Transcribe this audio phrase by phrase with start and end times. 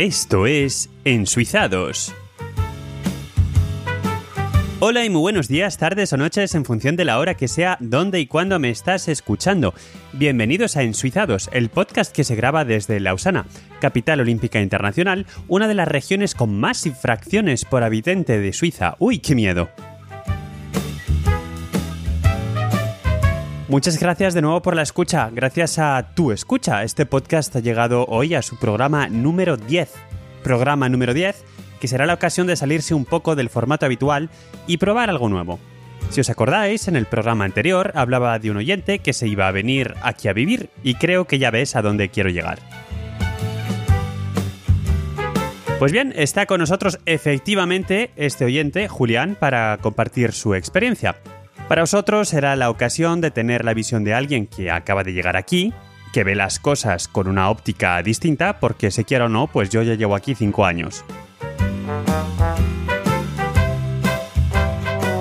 [0.00, 2.14] Esto es Ensuizados.
[4.78, 7.76] Hola y muy buenos días, tardes o noches en función de la hora que sea,
[7.80, 9.74] dónde y cuándo me estás escuchando.
[10.14, 13.44] Bienvenidos a Ensuizados, el podcast que se graba desde Lausana,
[13.78, 18.96] capital olímpica internacional, una de las regiones con más infracciones por habitante de Suiza.
[19.00, 19.68] ¡Uy, qué miedo!
[23.70, 25.30] Muchas gracias de nuevo por la escucha.
[25.32, 26.82] Gracias a tu escucha.
[26.82, 29.92] Este podcast ha llegado hoy a su programa número 10.
[30.42, 31.44] Programa número 10,
[31.78, 34.28] que será la ocasión de salirse un poco del formato habitual
[34.66, 35.60] y probar algo nuevo.
[36.08, 39.52] Si os acordáis, en el programa anterior hablaba de un oyente que se iba a
[39.52, 42.58] venir aquí a vivir y creo que ya ves a dónde quiero llegar.
[45.78, 51.14] Pues bien, está con nosotros efectivamente este oyente, Julián, para compartir su experiencia.
[51.70, 55.36] Para vosotros será la ocasión de tener la visión de alguien que acaba de llegar
[55.36, 55.72] aquí,
[56.12, 59.80] que ve las cosas con una óptica distinta, porque se quiera o no, pues yo
[59.82, 61.04] ya llevo aquí cinco años.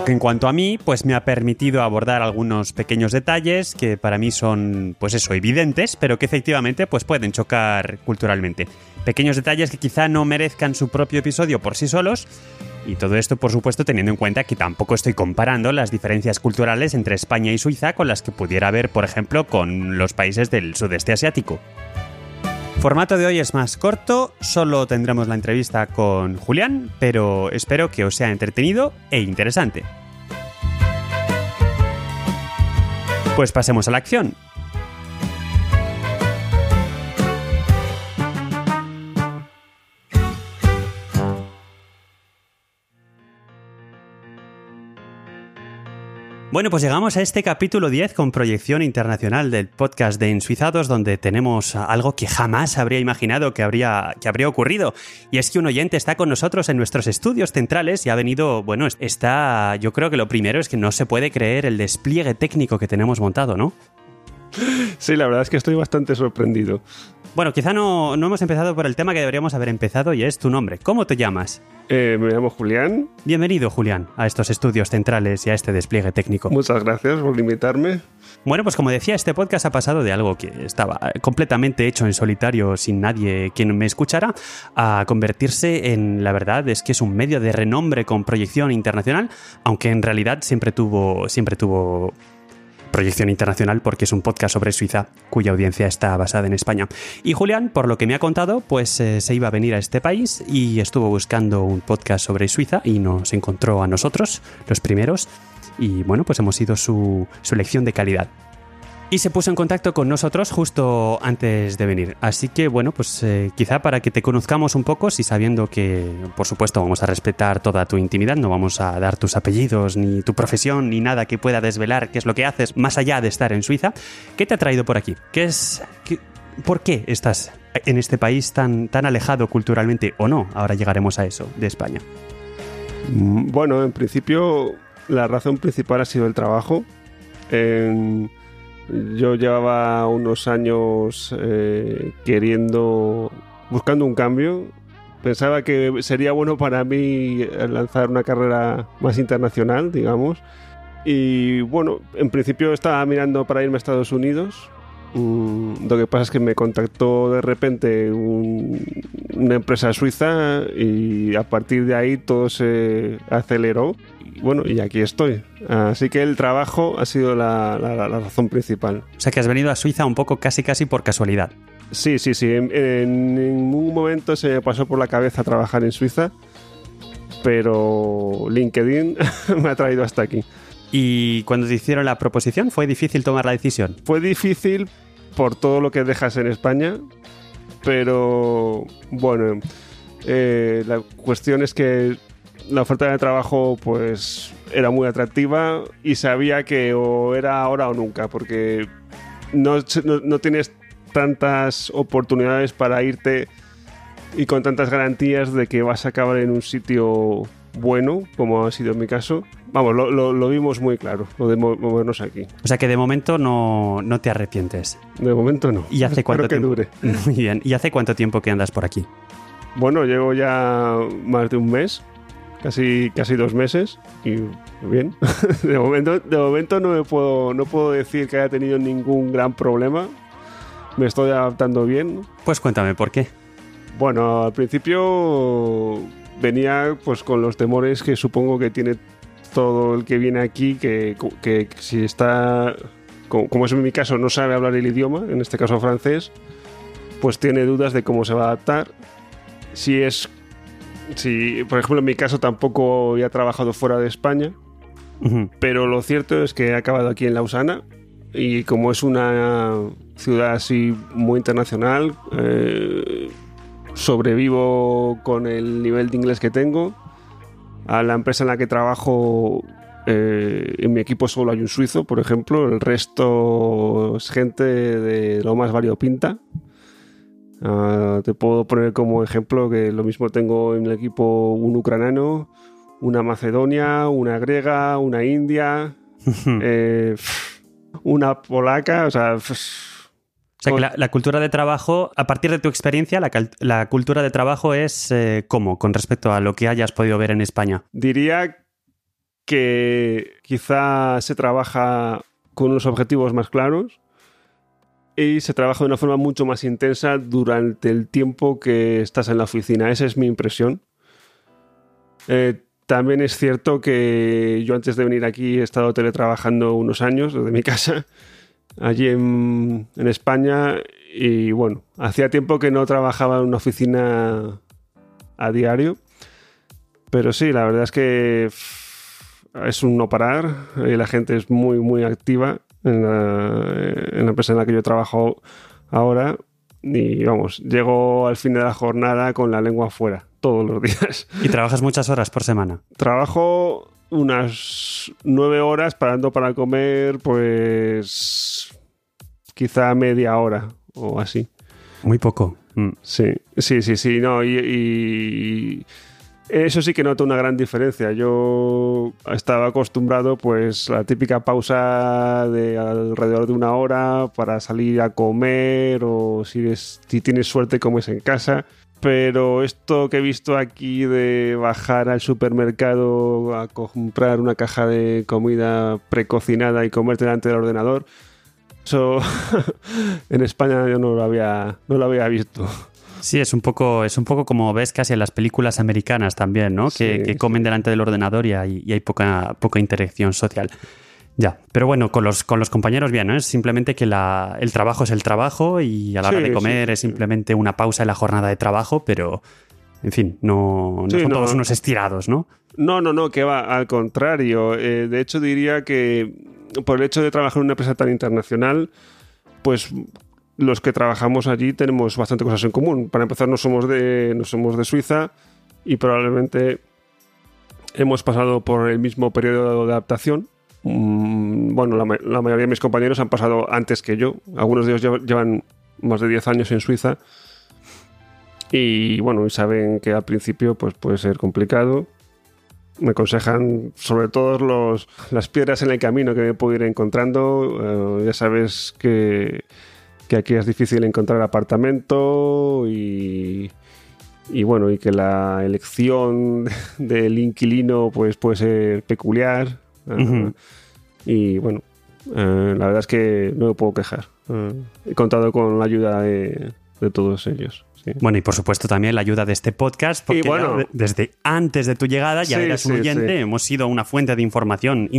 [0.07, 4.31] En cuanto a mí, pues me ha permitido abordar algunos pequeños detalles que para mí
[4.31, 8.67] son, pues eso, evidentes, pero que efectivamente pues pueden chocar culturalmente.
[9.05, 12.27] Pequeños detalles que quizá no merezcan su propio episodio por sí solos,
[12.85, 16.93] y todo esto, por supuesto, teniendo en cuenta que tampoco estoy comparando las diferencias culturales
[16.93, 20.75] entre España y Suiza con las que pudiera haber, por ejemplo, con los países del
[20.75, 21.59] sudeste asiático.
[22.79, 28.05] Formato de hoy es más corto, solo tendremos la entrevista con Julián, pero espero que
[28.05, 29.83] os sea entretenido e interesante.
[33.35, 34.33] Pues pasemos a la acción.
[46.51, 51.19] Bueno, pues llegamos a este capítulo 10 con proyección internacional del podcast de Ensuizados, donde
[51.19, 54.95] tenemos algo que jamás habría imaginado que habría, que habría ocurrido.
[55.29, 58.63] Y es que un oyente está con nosotros en nuestros estudios centrales y ha venido,
[58.63, 62.33] bueno, está, yo creo que lo primero es que no se puede creer el despliegue
[62.33, 63.71] técnico que tenemos montado, ¿no?
[64.97, 66.81] Sí, la verdad es que estoy bastante sorprendido.
[67.35, 70.39] Bueno, quizá no, no hemos empezado por el tema que deberíamos haber empezado y es
[70.39, 70.79] tu nombre.
[70.79, 71.61] ¿Cómo te llamas?
[71.91, 73.09] Eh, me llamo Julián.
[73.25, 76.49] Bienvenido, Julián, a estos estudios centrales y a este despliegue técnico.
[76.49, 78.01] Muchas gracias por invitarme.
[78.45, 82.13] Bueno, pues como decía, este podcast ha pasado de algo que estaba completamente hecho en
[82.13, 84.35] solitario, sin nadie quien me escuchara,
[84.75, 89.29] a convertirse en, la verdad, es que es un medio de renombre con proyección internacional,
[89.63, 92.13] aunque en realidad siempre tuvo, siempre tuvo
[92.91, 96.87] proyección internacional porque es un podcast sobre Suiza cuya audiencia está basada en España.
[97.23, 99.77] Y Julián, por lo que me ha contado, pues eh, se iba a venir a
[99.77, 104.79] este país y estuvo buscando un podcast sobre Suiza y nos encontró a nosotros, los
[104.79, 105.27] primeros,
[105.77, 108.29] y bueno, pues hemos sido su, su de calidad
[109.11, 112.17] y se puso en contacto con nosotros justo antes de venir.
[112.21, 116.09] Así que bueno, pues eh, quizá para que te conozcamos un poco, si sabiendo que
[116.35, 120.21] por supuesto vamos a respetar toda tu intimidad, no vamos a dar tus apellidos, ni
[120.21, 123.29] tu profesión, ni nada que pueda desvelar qué es lo que haces más allá de
[123.29, 123.93] estar en Suiza,
[124.37, 125.15] ¿qué te ha traído por aquí?
[125.31, 125.81] ¿Qué es,
[126.63, 130.47] ¿Por qué estás en este país tan, tan alejado culturalmente o no?
[130.53, 131.99] Ahora llegaremos a eso, de España.
[133.11, 134.75] Mm, bueno, en principio
[135.07, 136.83] la razón principal ha sido el trabajo.
[139.15, 143.31] Yo llevaba unos años eh, queriendo,
[143.69, 144.65] buscando un cambio.
[145.23, 150.41] Pensaba que sería bueno para mí lanzar una carrera más internacional, digamos.
[151.05, 154.69] Y bueno, en principio estaba mirando para irme a Estados Unidos.
[155.13, 161.43] Mm, lo que pasa es que me contactó de repente una empresa suiza y a
[161.43, 163.95] partir de ahí todo se aceleró
[164.41, 165.43] bueno, y aquí estoy.
[165.67, 169.03] Así que el trabajo ha sido la, razón principal.
[169.17, 171.51] O sea que has venido a Suiza un poco casi casi por casualidad.
[171.91, 172.51] Sí, sí, sí.
[172.51, 176.31] En, ningún momento se me pasó por la cabeza trabajar en Suiza,
[177.43, 179.17] pero LinkedIn
[179.61, 180.43] me ha traído hasta aquí.
[180.91, 183.95] ¿Y cuando te hicieron la proposición fue difícil tomar la decisión?
[184.05, 184.89] Fue difícil
[185.35, 186.97] por todo lo que dejas en España,
[187.83, 189.59] pero bueno,
[190.25, 192.17] eh, la cuestión es que
[192.69, 197.93] la oferta de trabajo pues era muy atractiva y sabía que o era ahora o
[197.93, 198.87] nunca, porque
[199.53, 199.77] no,
[200.23, 200.71] no, tienes
[201.11, 203.47] tantas oportunidades para irte
[204.37, 207.43] y con tantas garantías de que vas a acabar en un sitio
[207.79, 209.43] bueno, como ha sido en mi caso.
[209.71, 212.47] Vamos, lo, lo, vimos muy claro, lo de movernos aquí.
[212.63, 214.97] O sea que de momento no, no te arrepientes.
[215.19, 215.85] De momento no.
[215.91, 216.67] ¿Y hace cuánto que tiempo?
[216.69, 216.87] dure.
[217.25, 217.61] Muy bien.
[217.63, 219.05] ¿Y hace cuánto tiempo que andas por aquí?
[219.75, 222.03] Bueno, llevo ya más de un mes
[222.61, 224.35] casi, casi dos meses y
[224.81, 225.15] bien.
[225.63, 229.53] de, momento, de momento no, me puedo, no puedo decir que haya tenido ningún gran
[229.53, 230.07] problema.
[230.97, 232.21] Me estoy adaptando bien.
[232.45, 233.27] Pues cuéntame, ¿por qué?
[233.97, 235.99] Bueno, al principio
[236.41, 238.95] venía pues con los temores que supongo que tiene
[239.53, 242.75] todo el que viene aquí, que, que si está,
[243.27, 246.31] como, es en mi caso, no sabe hablar el idioma, en este caso francés,
[247.21, 248.91] pues tiene dudas de cómo se va a adaptar.
[249.73, 250.29] Si es,
[251.15, 254.53] si, por ejemplo, en mi caso tampoco he trabajado fuera de España,
[255.59, 257.83] pero lo cierto es que he acabado aquí en Lausana
[258.33, 259.73] y como es una
[260.15, 263.29] ciudad así muy internacional, eh,
[263.93, 266.93] sobrevivo con el nivel de inglés que tengo.
[267.87, 269.63] A la empresa en la que trabajo,
[270.05, 275.43] eh, en mi equipo solo hay un suizo, por ejemplo, el resto es gente de
[275.43, 276.37] lo más variopinta.
[277.61, 282.49] Uh, te puedo poner como ejemplo que lo mismo tengo en el equipo un ucraniano,
[283.01, 285.95] una macedonia, una griega, una india,
[286.61, 287.15] eh,
[288.03, 289.35] una polaca, o sea...
[289.35, 293.21] O sea, que la, cultura de trabajo, a partir de tu experiencia,
[293.59, 297.31] la, cultura de trabajo es eh, cómo con respecto a lo que hayas podido ver
[297.31, 297.85] en España.
[297.93, 298.57] Diría
[299.45, 302.23] que quizá se trabaja
[302.55, 304.01] con unos objetivos más claros
[305.19, 309.37] y se trabaja de una forma mucho más intensa durante el tiempo que estás en
[309.37, 309.91] la oficina.
[309.91, 310.81] Esa es mi impresión.
[312.29, 317.33] Eh, también es cierto que yo antes de venir aquí he estado teletrabajando unos años
[317.33, 318.05] desde mi casa
[318.79, 320.77] allí en, España
[321.13, 324.61] y bueno, hacía tiempo que no trabajaba en una oficina
[325.37, 325.97] a diario,
[327.09, 328.49] pero sí, la verdad es que
[329.65, 334.59] es un no parar y la gente es muy, muy activa en la, empresa en
[334.59, 335.41] la que yo trabajo
[335.89, 336.37] ahora
[336.81, 341.27] y vamos, llego al fin de la jornada con la lengua afuera todos los días.
[341.43, 342.81] ¿Y trabajas muchas horas por semana?
[342.95, 348.77] Trabajo unas nueve horas parando para comer, pues
[349.53, 351.47] quizá media hora o así.
[352.03, 352.57] Muy poco.
[352.75, 352.89] Mm.
[353.01, 355.85] Sí, sí, sí, sí, no, y,
[356.49, 358.11] eso sí que noto una gran diferencia.
[358.11, 365.11] Yo estaba acostumbrado, pues, la típica pausa de alrededor de una hora para salir a
[365.11, 366.73] comer o si,
[367.21, 368.65] tienes suerte comes en casa
[369.01, 375.23] pero esto que he visto aquí de bajar al supermercado a comprar una caja de
[375.25, 378.05] comida precocinada y comerte delante del ordenador,
[378.83, 379.19] eso
[380.29, 382.67] en España yo no lo había, no lo había visto.
[383.21, 386.75] Sí, es un poco, es un poco como ves casi en las películas americanas también,
[386.75, 386.89] ¿no?
[386.89, 390.69] que, comen delante del ordenador y hay, y hay poca, poca interacción social.
[391.37, 393.35] Ya, pero bueno, con los, con los compañeros bien, ¿no?
[393.35, 396.89] Es simplemente que la, el trabajo es el trabajo y a la hora de comer
[396.89, 399.41] es simplemente una pausa en la jornada de trabajo, pero
[400.03, 402.45] en fin, no, no son todos unos estirados, ¿no?
[402.75, 404.75] No, no, no, que va, al contrario.
[404.75, 406.33] Eh, de hecho, diría que
[406.85, 408.89] por el hecho de trabajar en una empresa tan internacional,
[409.61, 409.93] pues
[410.59, 413.09] los que trabajamos allí tenemos bastante cosas en común.
[413.09, 415.31] Para empezar, no somos de, no somos de Suiza
[415.85, 416.79] y probablemente
[417.93, 420.47] hemos pasado por el mismo periodo de adaptación
[420.83, 422.05] Mm, bueno, la,
[422.41, 424.35] mayoría de mis compañeros han pasado antes que yo.
[424.55, 425.63] Algunos de ellos llevan
[426.01, 427.17] más de 10 años en Suiza.
[428.71, 432.07] Y bueno, saben que al principio pues, puede ser complicado.
[432.99, 438.19] Me aconsejan sobre todo los, las piedras en el camino que me puedo ir encontrando.
[438.21, 439.65] Eh, ya sabes que,
[440.29, 443.69] que, aquí es difícil encontrar apartamento y,
[444.51, 446.65] y bueno, y que la elección
[446.97, 449.79] del inquilino pues puede ser peculiar.
[451.25, 451.81] Y bueno,
[452.35, 454.25] eh, la verdad es que no me puedo quejar.
[454.49, 454.73] Eh,
[455.05, 456.73] he contado con la ayuda de,
[457.13, 457.85] todos ellos.
[458.19, 461.95] Bueno, y por supuesto también la ayuda de este podcast, porque bueno, desde antes de
[461.95, 465.09] tu llegada ya eras un oyente, hemos sido una fuente de información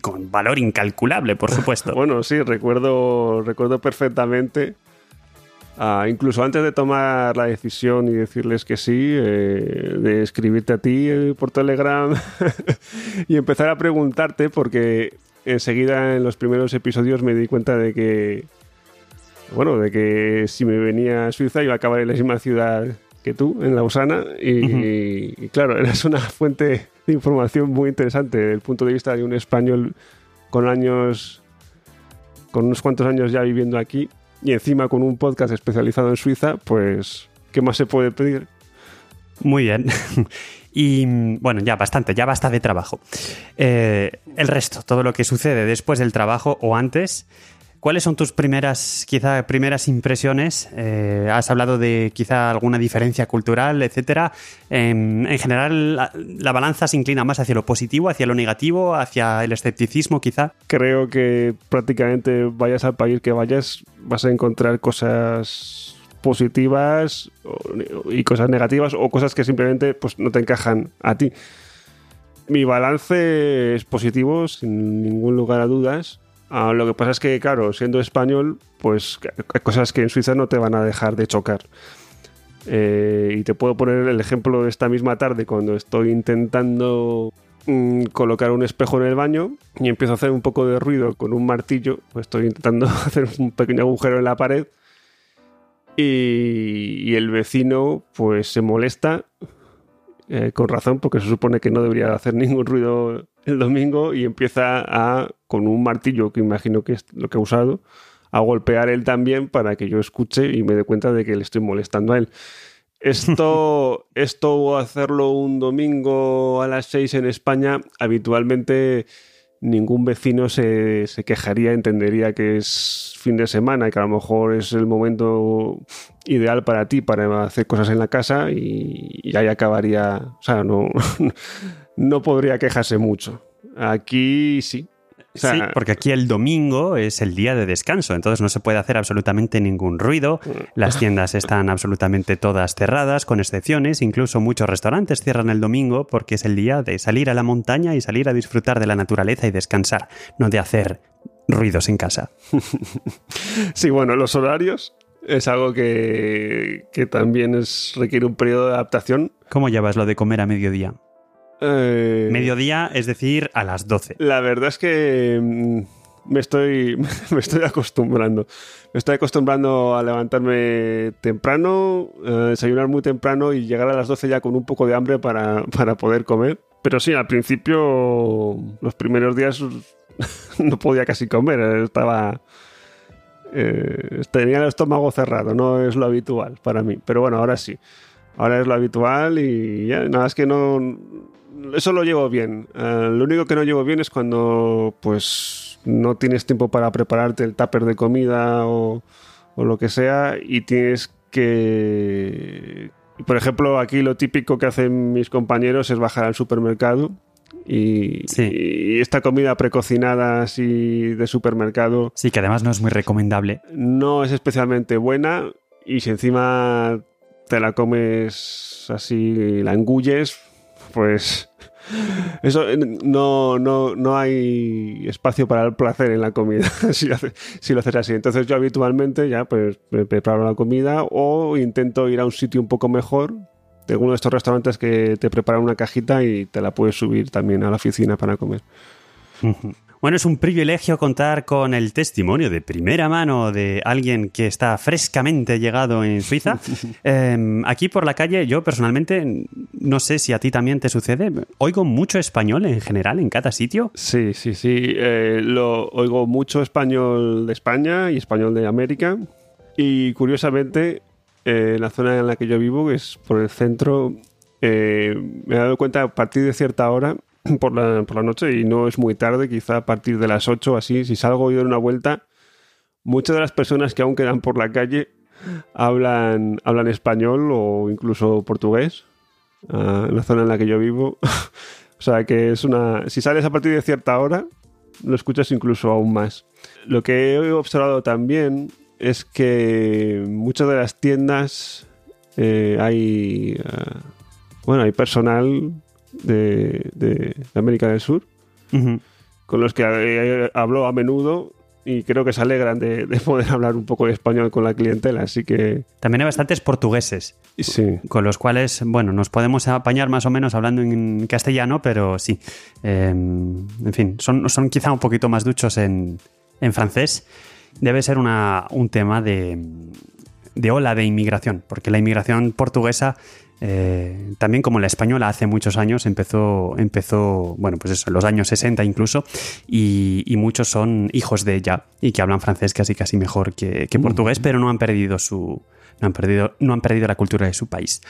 [0.00, 1.92] con valor incalculable, por supuesto.
[1.94, 4.74] bueno, sí, recuerdo, recuerdo perfectamente
[5.82, 10.78] Ah, incluso antes de tomar la decisión y decirles que sí, eh, de escribirte a
[10.78, 12.14] ti eh, por Telegram
[13.28, 15.14] y empezar a preguntarte, porque
[15.46, 18.44] enseguida en los primeros episodios me di cuenta de que,
[19.54, 22.86] bueno, de que si me venía a Suiza iba a acabar en la misma ciudad
[23.22, 28.54] que tú, en Lausana, y, y claro, eres una fuente de información muy interesante desde
[28.54, 29.94] el punto de vista de un español
[30.48, 31.42] con años,
[32.50, 34.08] con unos cuantos años ya viviendo aquí
[34.42, 38.46] y encima con un podcast especializado en Suiza, pues, ¿qué más se puede pedir?
[39.42, 39.86] Muy bien.
[40.72, 41.04] Y
[41.40, 43.00] bueno, ya bastante, ya basta de trabajo.
[43.56, 47.26] Eh, el resto, todo lo que sucede después del trabajo o antes,
[47.80, 50.68] ¿Cuáles son tus primeras, quizá, primeras impresiones?
[50.76, 54.32] Eh, has hablado de quizá alguna diferencia cultural, etcétera.
[54.68, 59.52] en general, la, balanza se inclina más hacia lo positivo, hacia lo negativo, hacia el
[59.52, 60.52] escepticismo, quizá.
[60.66, 67.30] Creo que prácticamente vayas al país que vayas, vas a encontrar cosas positivas
[68.10, 71.32] y cosas negativas o cosas que simplemente pues, no te encajan a ti.
[72.46, 76.20] Mi balance es positivo, sin ningún lugar a dudas.
[76.50, 79.20] Ah, lo que pasa es que, claro, siendo español, pues
[79.54, 81.60] hay cosas que en Suiza no te van a dejar de chocar.
[82.66, 87.32] Eh, y te puedo poner el ejemplo de esta misma tarde cuando estoy intentando
[87.66, 91.14] mm, colocar un espejo en el baño y empiezo a hacer un poco de ruido
[91.14, 92.00] con un martillo.
[92.12, 94.66] Pues estoy intentando hacer un pequeño agujero en la pared
[95.96, 99.24] y, el vecino pues se molesta
[100.32, 104.24] eh, con razón porque se supone que no debería hacer ningún ruido el domingo y
[104.24, 107.80] empieza a con un martillo que imagino que es lo que ha usado
[108.30, 111.42] a golpear él también para que yo escuche y me dé cuenta de que le
[111.42, 112.28] estoy molestando a él.
[113.00, 119.06] Esto, esto hacerlo un domingo a las 6 en España, habitualmente
[119.60, 124.08] ningún vecino se, se, quejaría, entendería que es fin de semana y que a lo
[124.08, 125.78] mejor es el momento
[126.24, 130.64] ideal para ti para hacer cosas en la casa y, y ahí acabaría, o sea,
[130.64, 130.88] no,
[131.96, 133.42] no podría quejarse mucho.
[133.76, 134.88] Aquí sí,
[135.34, 138.96] sí, porque aquí el domingo es el día de descanso, entonces no se puede hacer
[138.96, 140.40] absolutamente ningún ruido.
[140.74, 144.02] Las tiendas están absolutamente todas cerradas, con excepciones.
[144.02, 147.94] Incluso muchos restaurantes cierran el domingo porque es el día de salir a la montaña
[147.94, 150.08] y salir a disfrutar de la naturaleza y descansar,
[150.38, 151.00] no de hacer
[151.48, 152.30] ruidos en casa.
[153.74, 154.94] Sí, bueno, los horarios
[155.26, 159.32] es algo que, que también es, requiere un periodo de adaptación.
[159.48, 160.94] ¿Cómo llevas lo de comer a mediodía?
[161.60, 164.16] Eh, Mediodía, es decir, a las 12.
[164.18, 165.82] La verdad es que mm,
[166.30, 166.96] me estoy,
[167.30, 168.46] me estoy acostumbrando.
[168.92, 174.40] Me estoy acostumbrando a levantarme temprano, desayunar muy temprano y llegar a las 12 ya
[174.40, 175.64] con un poco de hambre para,
[175.96, 176.60] poder comer.
[176.82, 179.62] Pero sí, al principio, los primeros días
[180.58, 181.60] no podía casi comer.
[181.82, 182.40] Estaba.
[183.52, 186.98] Eh, tenía el estómago cerrado, no es lo habitual para mí.
[187.04, 187.78] Pero bueno, ahora sí.
[188.36, 190.78] Ahora es lo habitual y ya, nada, es que no,
[191.74, 192.68] eso lo llevo bien.
[192.74, 197.44] Eh, lo único que no llevo bien es cuando pues no tienes tiempo para prepararte
[197.44, 199.02] el tupper de comida o,
[199.56, 202.90] lo que sea y tienes que...
[203.26, 207.10] Por ejemplo, aquí lo típico que hacen mis compañeros es bajar al supermercado
[207.66, 212.10] y, y, esta comida precocinada así de supermercado...
[212.14, 213.60] Sí, que además no es muy recomendable.
[213.70, 215.50] No es especialmente buena
[215.84, 217.02] y si encima
[217.48, 220.38] te la comes así, la engulles,
[220.92, 221.50] pues
[222.42, 222.64] eso
[223.04, 228.12] no, no, no hay espacio para el placer en la comida si, lo haces, así.
[228.14, 229.78] Entonces yo habitualmente ya pues
[230.08, 233.34] preparo la comida o intento ir a un sitio un poco mejor
[233.86, 237.30] de uno de estos restaurantes que te preparan una cajita y te la puedes subir
[237.30, 238.62] también a la oficina para comer.
[240.00, 244.78] Bueno, es un privilegio contar con el testimonio de primera mano de alguien que está
[244.78, 246.58] frescamente llegado en Suiza.
[247.04, 251.30] Em, aquí por la calle, yo personalmente, no sé si a ti también te sucede,
[251.58, 253.90] oigo mucho español en general en cada sitio.
[253.94, 254.94] Sí, sí, sí.
[254.96, 259.18] Eh, lo oigo mucho español de España y español de América.
[259.76, 261.02] Y curiosamente,
[261.44, 264.14] eh, la zona en la que yo vivo, que es por el centro,
[264.62, 265.14] eh,
[265.46, 267.16] me he dado cuenta a partir de cierta hora
[267.60, 270.48] por la, por la noche y no es muy tarde, quizá a partir de las
[270.48, 272.26] 8 así, si salgo y doy una vuelta,
[273.04, 275.08] muchas de las personas que aún quedan por la calle
[275.74, 279.04] hablan, hablan español o incluso portugués,
[279.68, 281.18] ah, en la zona en la que yo vivo.
[281.98, 283.08] o sea que es una...
[283.08, 284.46] Si sales a partir de cierta hora,
[285.04, 286.46] lo escuchas incluso aún más.
[286.86, 291.86] Lo que he observado también es que muchas de las tiendas
[292.36, 293.60] eh, hay...
[293.64, 294.00] Ah,
[294.66, 295.72] bueno, hay personal
[296.12, 298.22] de, América del Sur,
[299.46, 301.52] con los que eh, hablo a menudo
[301.84, 305.22] y creo que se alegran de, poder hablar un poco de español con la clientela,
[305.22, 305.84] así que...
[306.00, 307.98] También hay bastantes portugueses, sí.
[308.08, 312.38] con los cuales, bueno, nos podemos apañar más o menos hablando en castellano, pero sí,
[312.82, 316.18] em, en fin, son, son quizá un poquito más duchos en,
[316.60, 317.26] en francés.
[317.80, 319.58] Debe ser una, un tema de,
[320.60, 323.16] de ola de inmigración, porque la inmigración portuguesa
[323.62, 328.24] eh, también como la española hace muchos años empezó, empezó, bueno, pues eso, en los
[328.24, 329.24] años 60 incluso,
[329.66, 333.98] y, muchos son hijos de ella y que hablan francés casi casi mejor que, que
[333.98, 335.62] portugués, pero no han perdido su,
[336.00, 338.00] no han perdido, no han perdido la cultura de su país.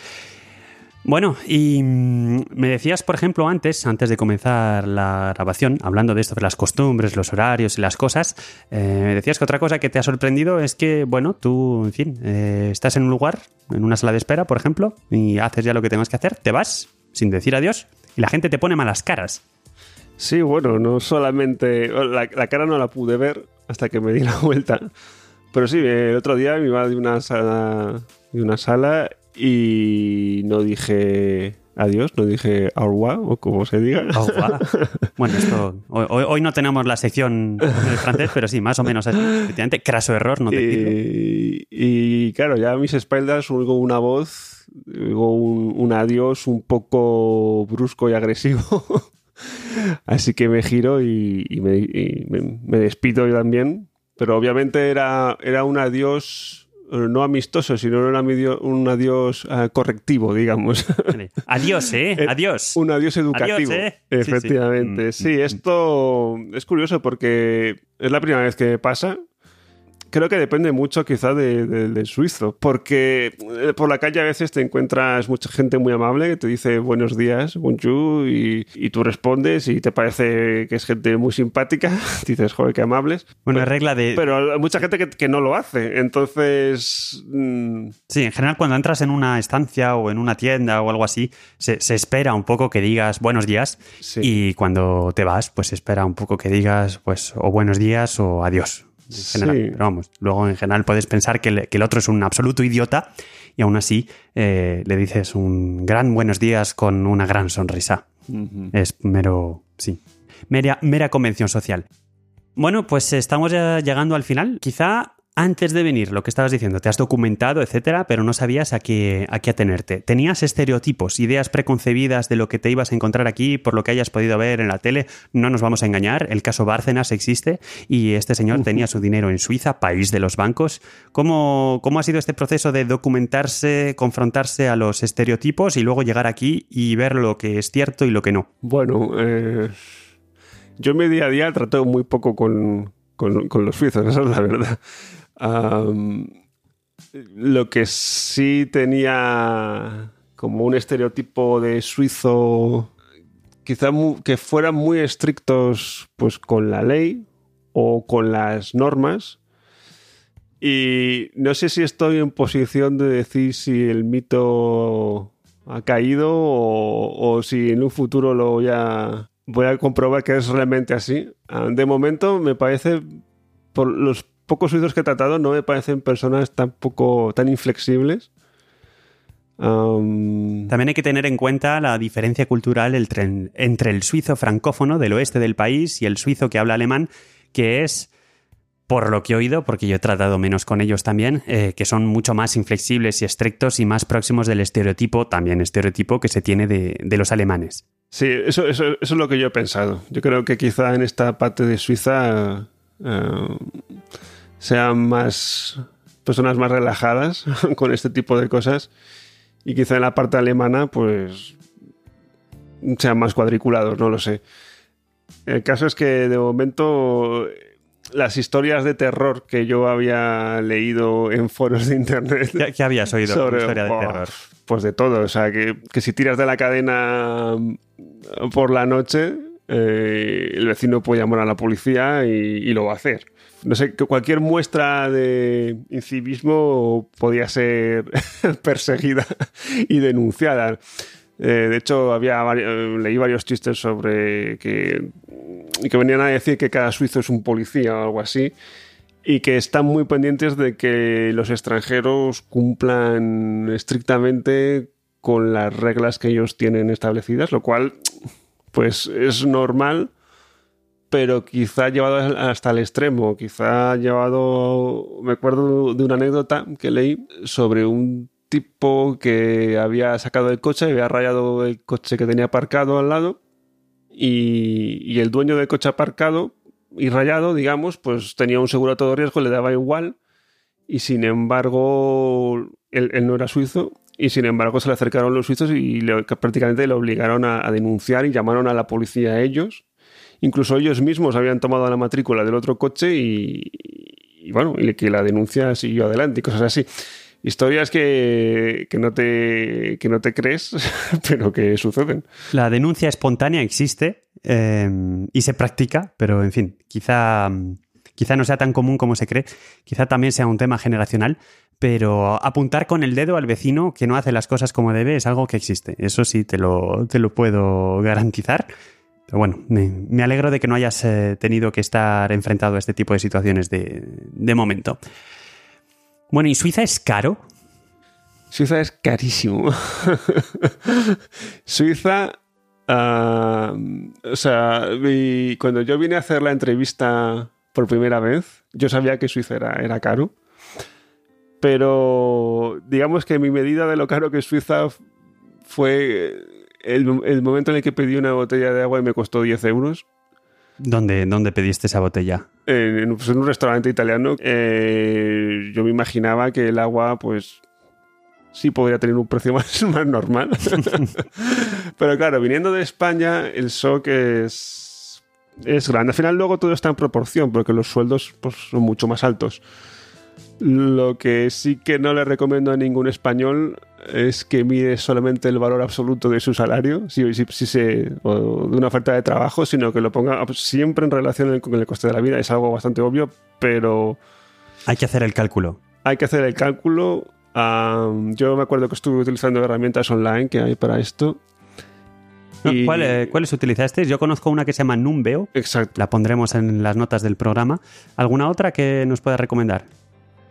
[1.03, 6.21] Bueno, y mm, me decías, por ejemplo, antes, antes de comenzar la grabación, hablando de
[6.21, 8.37] esto de las costumbres, los horarios y las cosas,
[8.71, 12.19] eh, decías que otra cosa que te ha sorprendido es que, bueno, tú, en fin,
[12.23, 13.39] eh, estás en un lugar,
[13.71, 16.37] en una sala de espera, por ejemplo, y haces ya lo que tengas que hacer,
[16.37, 19.43] te vas sin decir adiós y la gente te pone malas caras.
[20.17, 21.89] Sí, bueno, no solamente.
[21.89, 24.79] La, cara no la pude ver hasta que me di la vuelta
[25.51, 27.19] Pero sí, el otro día me iba de una
[28.33, 34.07] de una sala y no dije adiós, no dije au revoir, o como se diga.
[34.15, 34.61] Au revoir.
[35.17, 39.07] Bueno, esto, hoy, hoy no tenemos la sección de francés, pero sí, más o menos
[39.07, 39.19] así.
[39.19, 44.67] Efectivamente, craso error, no te y, y claro, ya a mis espaldas oigo una voz,
[44.87, 48.63] oigo un, un adiós un poco brusco y agresivo.
[50.07, 53.89] Así que me giro y, y, me, y me, me, despido yo también.
[54.17, 60.35] Pero obviamente era, era un adiós no amistoso, sino un adiós, un adiós uh, correctivo,
[60.35, 60.87] digamos.
[61.47, 62.17] Adiós, ¿eh?
[62.29, 62.77] Adiós.
[62.77, 63.57] Un adiós educativo.
[63.57, 64.01] Adiós, ¿eh?
[64.11, 65.13] Efectivamente.
[65.13, 65.35] Sí, sí.
[65.35, 69.19] sí, esto es curioso porque es la primera vez que pasa
[70.11, 74.25] creo que depende mucho quizá de, de, del suizo, porque eh, por la calle a
[74.25, 78.91] veces te encuentras mucha gente muy amable que te dice buenos días, bonjour, y, y
[78.91, 81.91] tú respondes y te parece que es gente muy simpática,
[82.27, 83.27] dices, joder, qué amables.
[83.45, 84.15] Una regla de...
[84.17, 87.25] Pero hay mucha gente que, que no lo hace, entonces...
[87.29, 87.91] Mmm...
[88.09, 91.31] Sí, en general cuando entras en una estancia o en una tienda o algo así,
[91.59, 94.21] se, se espera un poco que digas buenos días sí.
[94.23, 98.19] y cuando te vas, pues se espera un poco que digas pues o buenos días
[98.21, 99.57] o adiós en general.
[99.57, 99.63] Sí.
[99.73, 102.63] Pero vamos, luego en general puedes pensar que, le, que, el otro es un absoluto
[102.63, 103.13] idiota
[103.57, 108.07] y aún así eh, le dices un gran buenos días con una gran sonrisa.
[108.29, 108.71] Uh -huh.
[108.73, 110.01] Es mero, sí,
[110.49, 111.87] mera, mera convención social.
[112.55, 114.59] Bueno, pues estamos ya llegando al final.
[114.61, 118.75] Quizá antes de venir, lo que estabas diciendo, te has documentado, etcétera, pero no sabías
[118.75, 120.03] a qué, a qué atenerte.
[120.03, 123.91] Tenías estereotipos, ideas preconcebidas de lo que te ibas a encontrar aquí, por lo que
[123.91, 125.07] hayas podido ver en la tele.
[125.33, 129.31] No nos vamos a engañar, el caso Bárcenas existe y este señor tenía su dinero
[129.31, 130.83] en Suiza, país de los bancos.
[131.11, 136.27] ¿Cómo, ¿Cómo ha sido este proceso de documentarse, confrontarse a los estereotipos y luego llegar
[136.27, 138.51] aquí y ver lo que es cierto y lo que no?
[138.61, 139.71] Bueno, eh,
[140.77, 144.21] yo en mi día a día trato muy poco con, con, con los suizos, esa
[144.21, 144.79] es la verdad.
[147.35, 152.91] Lo que sí tenía como un estereotipo de suizo,
[153.65, 153.91] quizá
[154.25, 157.27] que fueran muy estrictos pues con la ley
[157.73, 159.39] o con las normas.
[160.61, 165.33] Y no sé si estoy en posición de decir si el mito
[165.67, 170.37] ha caído o, o si en un futuro lo voy a, voy a comprobar que
[170.37, 171.29] es realmente así.
[171.49, 173.03] Ah, de momento me parece,
[173.73, 178.33] por los pocos suizos que he tratado no me parecen personas tan poco tan inflexibles.
[179.59, 180.67] Um...
[180.67, 185.13] También hay que tener en cuenta la diferencia cultural entre, entre el suizo francófono del
[185.13, 187.11] oeste del país y el suizo que habla alemán,
[187.53, 188.11] que es,
[188.89, 191.85] por lo que he oído, porque yo he tratado menos con ellos también, eh, que
[191.85, 196.43] son mucho más inflexibles y estrictos y más próximos del estereotipo, también estereotipo que se
[196.43, 197.87] tiene de, de los alemanes.
[198.09, 200.03] Sí, eso, eso, eso, es lo que yo he pensado.
[200.11, 202.67] Yo creo que quizá en esta parte de Suiza
[202.99, 203.57] uh,
[204.61, 205.81] sean más
[206.23, 207.45] personas más relajadas
[207.77, 208.91] con este tipo de cosas
[209.65, 211.57] y quizá en la parte alemana pues
[212.99, 214.41] sean más cuadriculados, no lo sé.
[215.47, 217.49] El caso es que de momento
[218.13, 222.51] las historias de terror que yo había leído en foros de internet.
[222.53, 224.29] ¿Qué, qué habías oído sobre historia de oh, terror?
[224.67, 225.21] Pues de todo.
[225.21, 227.57] O sea, que, que, si tiras de la cadena
[228.53, 229.35] por la noche,
[229.69, 233.27] eh, el vecino puede llamar a la policía y, y lo va a hacer
[233.65, 238.05] no sé, que cualquier muestra de incivismo podía ser
[238.63, 239.27] perseguida
[239.89, 240.79] y denunciada.
[241.39, 245.09] Eh, de hecho, había leí varios chistes sobre que,
[245.91, 248.53] que venían a decir que cada suizo es un policía o algo así
[249.25, 256.29] y que están muy pendientes de que los extranjeros cumplan estrictamente con las reglas que
[256.29, 257.95] ellos tienen establecidas, lo cual
[258.73, 260.11] pues es normal
[261.11, 267.27] pero quizá llevado hasta el extremo, quizá llevado, me acuerdo de una anécdota que leí
[267.45, 272.99] sobre un tipo que había sacado el coche había rayado el coche que tenía aparcado
[272.99, 273.43] al lado
[274.11, 276.55] y, y, el dueño del coche aparcado
[276.97, 280.17] y rayado, digamos, pues tenía un seguro a todo riesgo, le daba igual
[280.87, 285.71] y sin embargo él, no era suizo y sin embargo se le acercaron los suizos
[285.73, 286.01] y
[286.41, 289.85] prácticamente le obligaron a denunciar y llamaron a la policía a ellos
[290.41, 293.71] incluso ellos mismos habían tomado la matrícula del otro coche y,
[294.41, 296.87] y bueno, y que la denuncia siguió adelante y cosas así.
[297.43, 300.77] Historias que, que, no te, que no te crees,
[301.29, 302.25] pero que suceden.
[302.53, 304.91] La denuncia espontánea existe eh,
[305.33, 307.51] y se practica, pero en fin, quizá,
[308.15, 309.47] quizá no sea tan común como se cree,
[309.85, 311.39] quizá también sea un tema generacional,
[311.79, 315.27] pero apuntar con el dedo al vecino que no hace las cosas como debe es
[315.27, 315.97] algo que existe.
[315.99, 318.67] Eso sí, te lo, te lo puedo garantizar.
[319.33, 323.13] Bueno, me, alegro de que no hayas eh, tenido que estar enfrentado a este tipo
[323.13, 324.99] de situaciones de, momento.
[326.31, 327.39] Bueno, ¿y Suiza es caro?
[328.49, 329.73] Suiza es carísimo.
[331.65, 332.33] Suiza,
[332.89, 333.75] ah,
[334.25, 339.19] o sea, y cuando yo vine a hacer la entrevista por primera vez, yo sabía
[339.19, 340.35] que Suiza era, era caro,
[341.61, 344.89] pero digamos que mi medida de lo caro que es Suiza
[345.65, 349.43] fue el, el momento en el que pedí una botella de agua y me costó
[349.43, 350.07] 10 euros.
[350.83, 352.47] ¿Dónde, dónde pediste esa botella?
[352.67, 354.37] En, pues, en un restaurante italiano.
[354.41, 357.61] Eh, yo me imaginaba que el agua, pues,
[358.53, 360.51] sí podría tener un precio más, más normal.
[361.99, 365.23] Pero claro, viniendo de España, el shock es,
[365.65, 366.11] es grande.
[366.11, 369.61] Al final luego todo está en proporción, porque los sueldos pues, son mucho más altos.
[370.61, 373.77] Lo que sí que no le recomiendo a ningún español
[374.13, 378.67] es que mire solamente el valor absoluto de su salario, si, si, si se, o
[378.69, 382.07] de una oferta de trabajo, sino que lo ponga siempre en relación con el coste
[382.07, 382.39] de la vida.
[382.39, 384.19] Es algo bastante obvio, pero...
[384.87, 385.79] Hay que hacer el cálculo.
[386.05, 387.27] Hay que hacer el cálculo.
[387.55, 391.37] Um, yo me acuerdo que estuve utilizando herramientas online que hay para esto.
[392.65, 392.85] Y...
[392.85, 394.05] ¿Cuál, ¿Cuáles utilizaste?
[394.07, 395.49] Yo conozco una que se llama Numbeo.
[395.55, 395.99] Exacto.
[395.99, 397.81] La pondremos en las notas del programa.
[398.17, 399.85] ¿Alguna otra que nos pueda recomendar?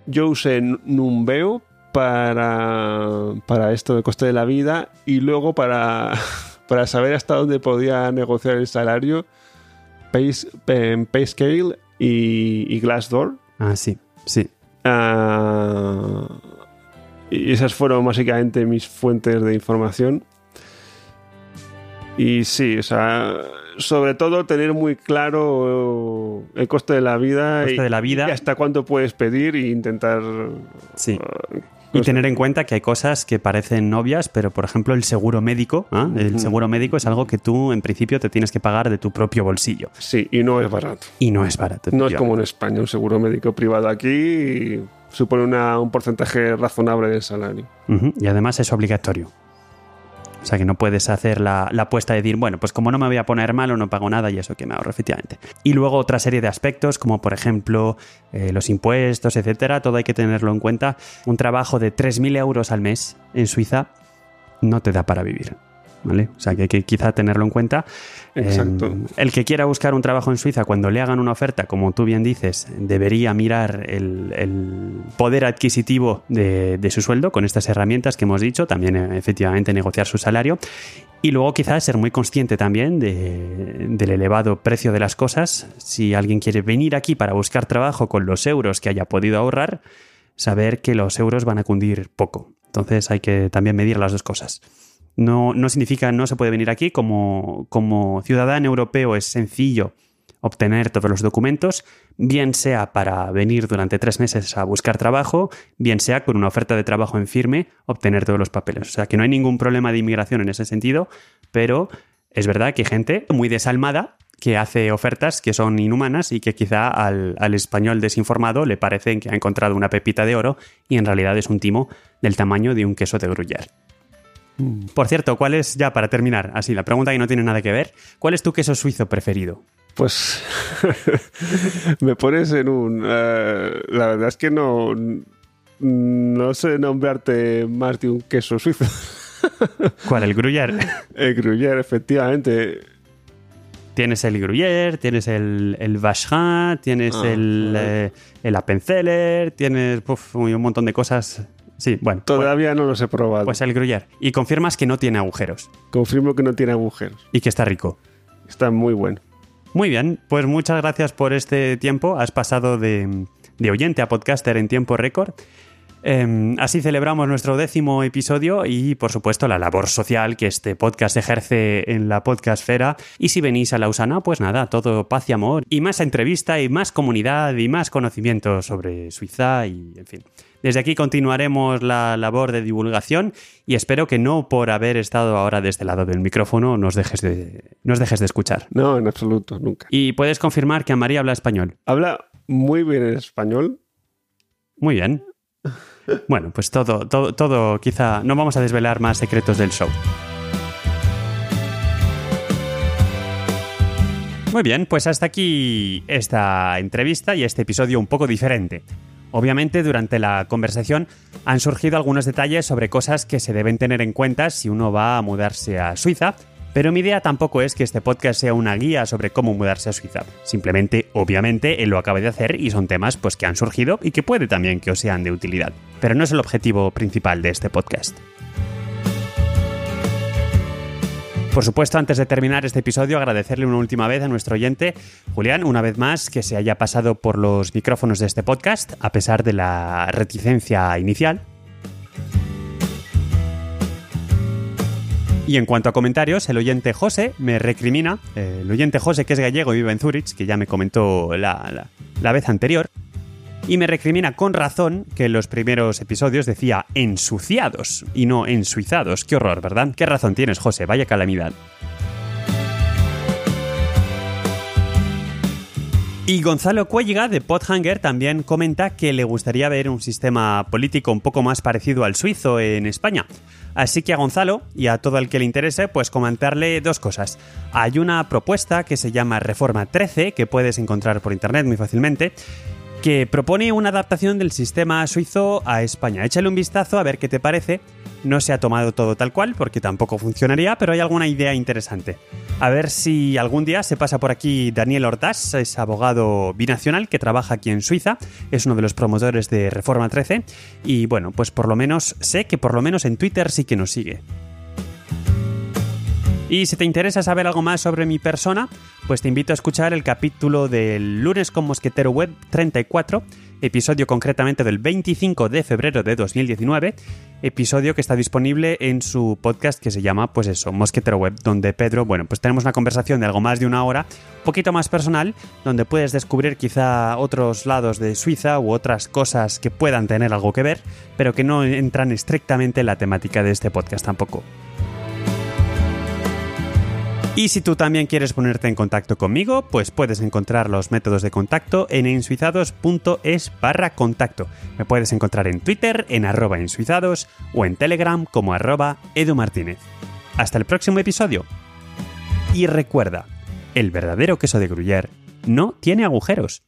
[0.06, 6.14] Yo usé Numbeo para, para esto del coste de la vida y luego para,
[6.68, 9.26] para saber hasta dónde podía negociar el salario,
[10.12, 13.36] Payscale Pay y, y, Glassdoor.
[13.60, 14.50] Ah, sí, sí.
[14.86, 16.26] Uh,
[17.30, 20.24] y esas fueron básicamente mis fuentes de información.
[22.18, 23.36] Y sí, o sea,
[23.78, 28.28] sobre todo tener muy claro el coste de la vida, coste y, de la vida.
[28.28, 30.22] y hasta cuánto puedes pedir e intentar...
[30.96, 31.18] Sí.
[31.18, 31.60] Uh,
[31.94, 35.42] y tener en cuenta que hay cosas que parecen obvias, pero por ejemplo el seguro
[35.42, 36.08] médico, ¿eh?
[36.18, 39.12] el seguro médico es algo que tú en principio te tienes que pagar de tu
[39.12, 39.90] propio bolsillo.
[39.98, 41.08] Sí, y no es barato.
[41.20, 41.92] Y no es barato.
[41.94, 44.80] No es como en España, un seguro médico privado aquí
[45.12, 47.66] supone una, un porcentaje razonable del salario.
[47.88, 48.14] Uh -huh.
[48.20, 49.32] Y además es obligatorio.
[50.42, 52.98] O sea que no puedes hacer la, la, apuesta de decir, bueno, pues como no
[52.98, 55.38] me voy a poner malo, no pago nada y eso que me ahorro, efectivamente.
[55.64, 57.98] Y luego otra serie de aspectos, como por ejemplo
[58.32, 60.98] eh, los impuestos, etcétera, todo hay que tenerlo en cuenta.
[61.26, 63.88] Un trabajo de 3.000 euros al mes en Suiza
[64.62, 65.56] no te da para vivir.
[66.04, 66.30] ¿Vale?
[66.38, 67.86] O sea que hay que quizá tenerlo en cuenta.
[68.36, 68.88] Exacto.
[68.88, 71.92] Eh, el que quiera buscar un trabajo en Suiza, cuando le hagan una oferta, como
[71.92, 77.68] tú bien dices, debería mirar el, el poder adquisitivo de, de, su sueldo con estas
[77.68, 80.58] herramientas que hemos dicho, también efectivamente negociar su salario.
[81.22, 85.68] Y luego quizás ser muy consciente también de, del elevado precio de las cosas.
[85.78, 89.82] Si alguien quiere venir aquí para buscar trabajo con los euros que haya podido ahorrar,
[90.38, 92.54] saber que los euros van a cundir poco.
[92.68, 94.62] Entonces hay que también medir las dos cosas.
[95.16, 96.92] No, no, significa no se puede venir aquí.
[96.92, 99.94] Como, como ciudadano europeo es sencillo
[100.42, 101.84] obtener todos los documentos,
[102.18, 106.76] bien sea para venir durante tres meses a buscar trabajo, bien sea con una oferta
[106.76, 108.88] de trabajo en firme obtener todos los papeles.
[108.90, 111.10] O sea que no hay ningún problema de inmigración en ese sentido,
[111.52, 111.90] pero
[112.32, 116.56] es verdad que hay gente muy desalmada que hace ofertas que son inhumanas y que
[116.56, 120.98] quizá al, al, español desinformado le parecen que ha encontrado una pepita de oro y
[120.98, 121.90] en realidad es un timo
[122.22, 123.68] del tamaño de un queso de gruyère.
[124.94, 127.72] Por cierto, ¿cuál es, ya para terminar, así, la pregunta que no tiene nada que
[127.72, 129.64] ver, ¿cuál es tu queso suizo preferido?
[129.96, 130.44] Pues
[132.02, 133.02] me pones en un...
[133.02, 134.94] Uh, la verdad es que no,
[135.80, 138.86] no sé nombrarte más de un queso suizo.
[140.08, 140.24] ¿Cuál?
[140.24, 140.78] ¿El gruyère?
[141.16, 142.80] El gruyère, efectivamente.
[143.94, 148.12] Tienes el gruyère, tienes el, el vacherin, tienes ah, el, eh,
[148.44, 150.02] el appenzeller, tienes
[150.34, 151.46] un montón de cosas
[151.80, 152.22] Sí, bueno.
[152.26, 153.46] Todavía pues, no los he probado.
[153.46, 154.08] Pues el gruyère.
[154.20, 155.72] Y confirmas que no tiene agujeros.
[155.90, 157.26] Confirmo que no tiene agujeros.
[157.32, 157.98] Y que está rico.
[158.48, 159.22] Está muy bueno.
[159.74, 162.20] Muy bien, pues muchas gracias por este tiempo.
[162.20, 163.26] Has pasado de,
[163.58, 165.34] de oyente a podcaster en tiempo récord.
[166.02, 171.18] Eh, así celebramos nuestro décimo episodio y, por supuesto, la labor social que este podcast
[171.18, 172.98] ejerce en la podcastfera.
[173.18, 176.70] Y si venís a Lausana, pues nada, todo paz y amor, y más entrevista, y
[176.70, 180.24] más comunidad, y más conocimiento sobre Suiza, y en fin.
[180.62, 183.34] Desde aquí continuaremos la labor de divulgación
[183.66, 187.22] y espero que no por haber estado ahora de este lado del micrófono nos dejes
[187.22, 188.68] de, nos dejes de escuchar.
[188.72, 189.88] No, en absoluto, nunca.
[189.90, 191.78] Y puedes confirmar que María habla español.
[191.86, 193.80] Habla muy bien el español.
[194.78, 195.24] Muy bien.
[196.28, 199.90] Bueno, pues todo, todo, todo, quizá no vamos a desvelar más secretos del show.
[204.52, 208.82] Muy bien, pues hasta aquí esta entrevista y este episodio un poco diferente.
[209.32, 211.08] Obviamente, durante la conversación
[211.46, 215.18] han surgido algunos detalles sobre cosas que se deben tener en cuenta si uno va
[215.18, 216.36] a mudarse a Suiza
[216.74, 219.94] Pero mi idea tampoco es que este podcast sea una guía sobre cómo mudarse a
[219.94, 220.24] Suiza.
[220.44, 224.12] Simplemente, obviamente, él lo acaba de hacer y son temas pues, que han surgido y
[224.12, 225.74] que puede también que os sean de utilidad.
[226.00, 228.18] Pero no es el objetivo principal de este podcast.
[231.60, 234.94] Por supuesto, antes de terminar este episodio, agradecerle una última vez a nuestro oyente,
[235.36, 239.12] Julián, una vez más, que se haya pasado por los micrófonos de este podcast, a
[239.12, 241.42] pesar de la reticencia inicial.
[245.48, 249.40] Y en cuanto a comentarios, el oyente José me recrimina, el oyente José que es
[249.42, 251.90] gallego y vive en Zurich, que ya me comentó la,
[252.22, 252.90] la vez anterior,
[253.70, 259.26] y me recrimina con razón que en los primeros episodios decía ensuciados y no ensuizados.
[259.26, 259.94] Qué horror, ¿verdad?
[259.96, 260.88] ¿Qué razón tienes, José?
[260.88, 261.54] Vaya calamidad.
[266.26, 271.22] Y Gonzalo Cuelliga de Podhanger también comenta que le gustaría ver un sistema político un
[271.22, 273.28] poco más parecido al suizo en España.
[273.76, 277.38] Así que a Gonzalo y a todo el que le interese, pues comentarle dos cosas.
[277.72, 282.34] Hay una propuesta que se llama Reforma 13, que puedes encontrar por internet muy fácilmente,
[283.02, 286.26] que propone una adaptación del sistema suizo a España.
[286.26, 287.80] Échale un vistazo a ver qué te parece
[288.24, 292.18] no se ha tomado todo tal cual, porque tampoco funcionaría, pero hay alguna idea interesante.
[292.60, 297.20] A ver si algún día se pasa por aquí Daniel Hortás, es abogado binacional que
[297.20, 298.18] trabaja aquí en Suiza,
[298.52, 300.44] es uno de los promotores de Reforma 13,
[300.84, 303.76] y bueno, pues por lo menos sé que por lo menos en Twitter sí que
[303.76, 304.22] nos sigue.
[306.50, 308.70] Y si te interesa saber algo más sobre mi persona,
[309.06, 313.22] pues te invito a escuchar el capítulo del lunes con Mosquetero Web 34,
[313.62, 316.96] episodio concretamente del 25 de febrero de 2019,
[317.44, 321.72] episodio que está disponible en su podcast que se llama, pues eso, Mosquetero Web, donde
[321.74, 324.08] Pedro, bueno, pues tenemos una conversación de algo más de una hora,
[324.40, 329.60] un poquito más personal, donde puedes descubrir quizá otros lados de Suiza u otras cosas
[329.60, 330.82] que puedan tener algo que ver,
[331.16, 334.44] pero que no entran estrictamente en la temática de este podcast tampoco.
[337.36, 341.32] Y si tú también quieres ponerte en contacto conmigo, pues puedes encontrar los métodos de
[341.32, 344.48] contacto en ensuizados.es barra contacto.
[344.78, 349.78] Me puedes encontrar en Twitter en arroba ensuizados o en Telegram como arroba edumartínez.
[350.38, 351.46] Hasta el próximo episodio.
[352.54, 353.26] Y recuerda,
[353.74, 355.10] el verdadero queso de Gruyère
[355.46, 356.64] no tiene agujeros.